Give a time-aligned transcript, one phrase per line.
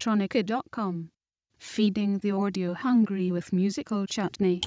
[0.00, 1.10] indianelectronica.com.
[1.58, 4.62] Feeding the audio hungry with musical chutney.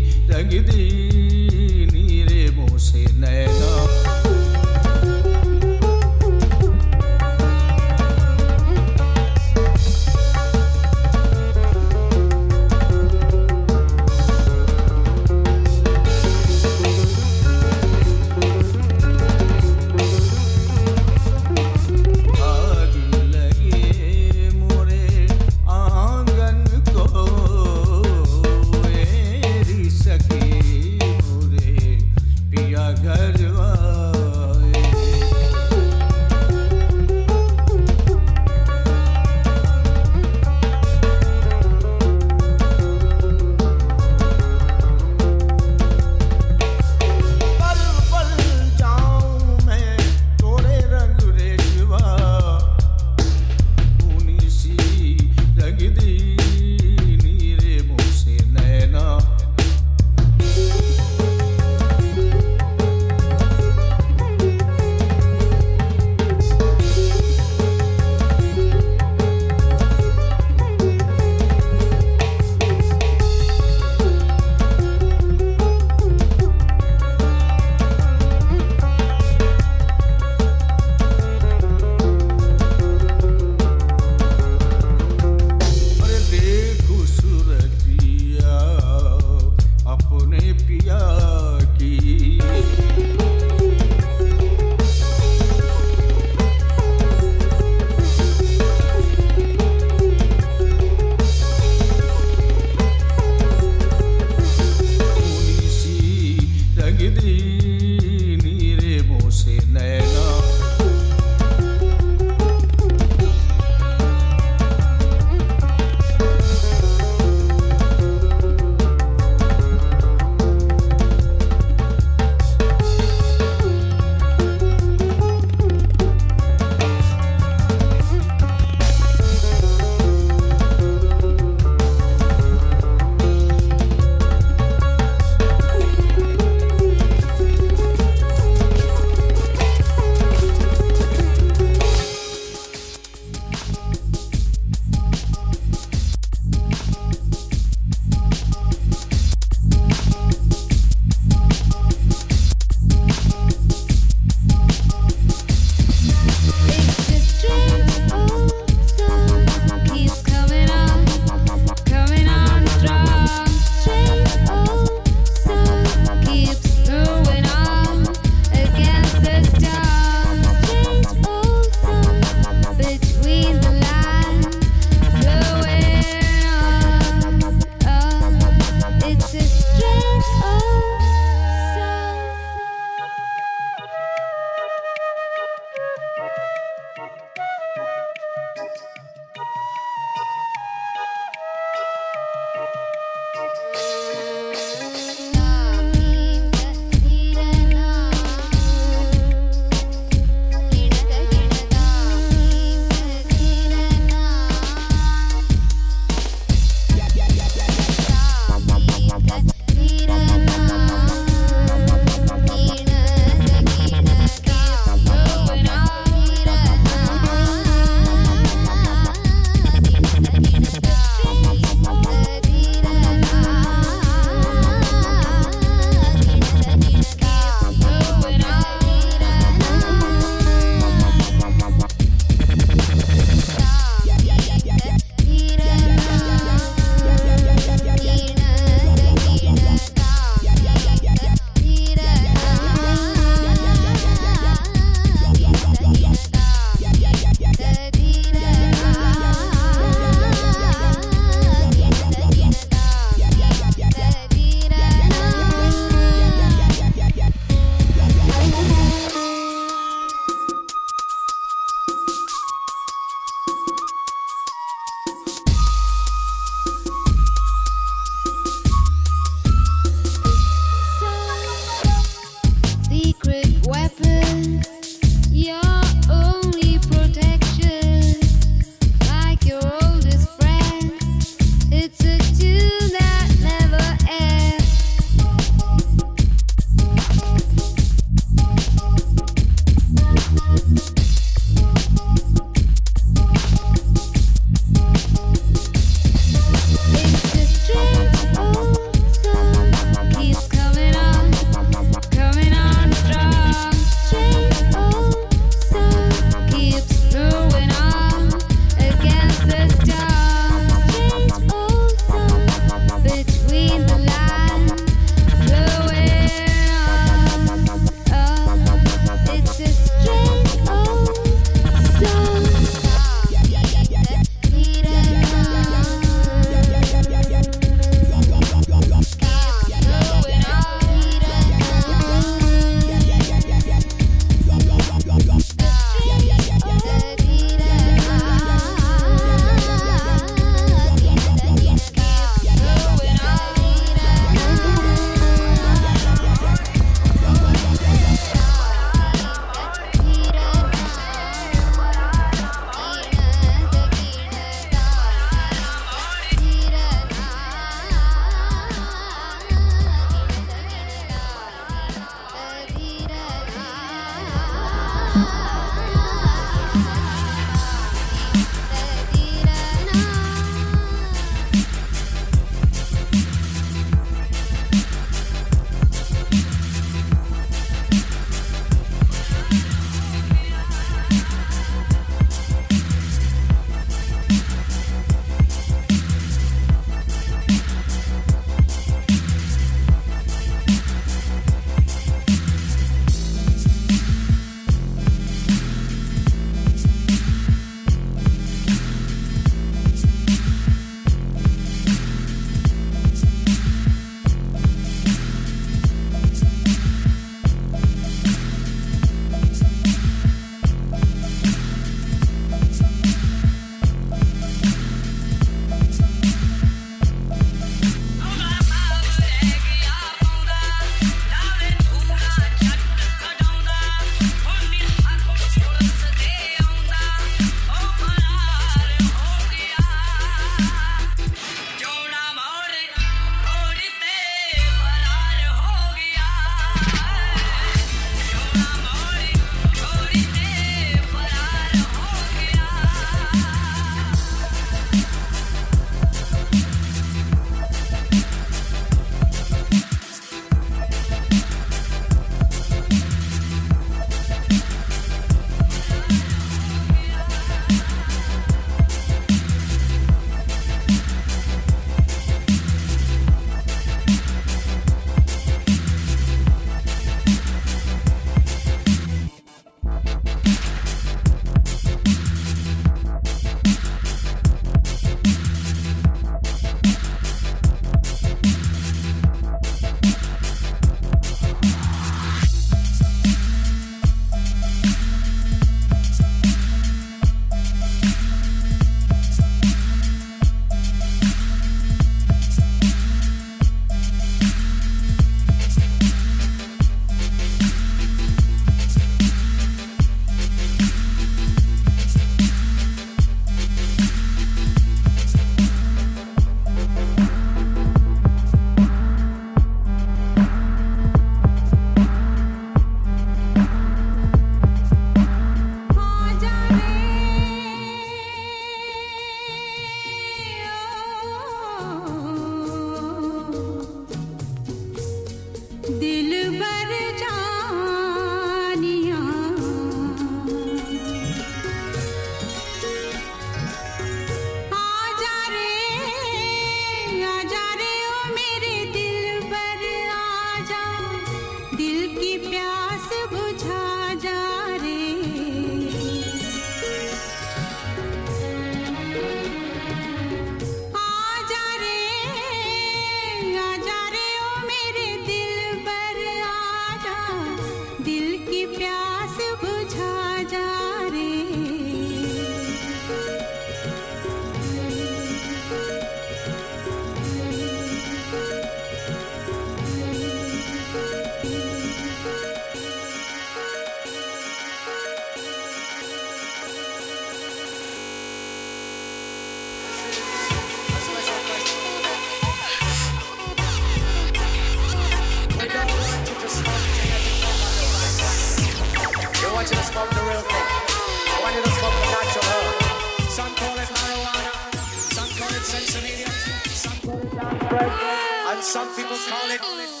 [598.51, 600.00] And some people call it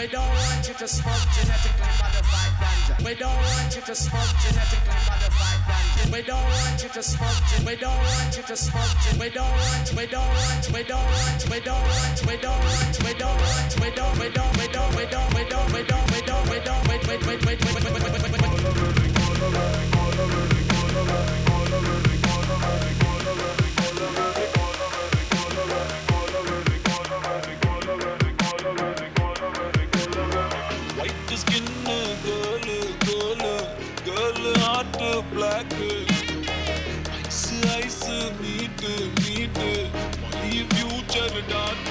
[0.00, 3.04] We don't want you to smoke genetically modified ganja.
[3.04, 6.10] We don't want you to smoke genetically modified ganja.
[6.10, 7.40] We don't want you to smoke.
[7.50, 8.96] gen- We don't want you to smoke.
[9.04, 9.92] gen- We don't want.
[9.92, 10.72] We don't want.
[10.72, 11.44] We don't want.
[11.52, 12.16] We don't want.
[12.24, 12.96] We don't want.
[13.04, 13.76] We don't want.
[13.76, 14.16] We don't.
[14.16, 14.56] We don't.
[14.56, 14.96] We don't.
[14.96, 15.34] We don't.
[15.36, 15.72] We don't.
[15.74, 16.08] We don't.
[16.08, 16.48] We don't.
[16.48, 16.88] We don't.
[16.88, 17.06] Wait.
[17.06, 17.26] Wait.
[17.26, 17.44] Wait.
[17.44, 17.49] Wait.
[41.50, 41.89] done.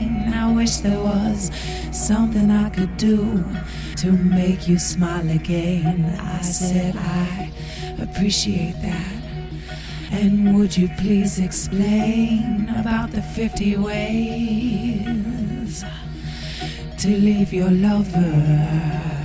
[0.00, 0.32] Pain.
[0.32, 1.50] I wish there was
[1.92, 3.44] something I could do
[3.96, 6.04] to make you smile again.
[6.20, 7.52] I said, I
[8.00, 9.12] appreciate that.
[10.10, 15.04] And would you please explain about the 50 ways
[16.98, 19.19] to leave your lover?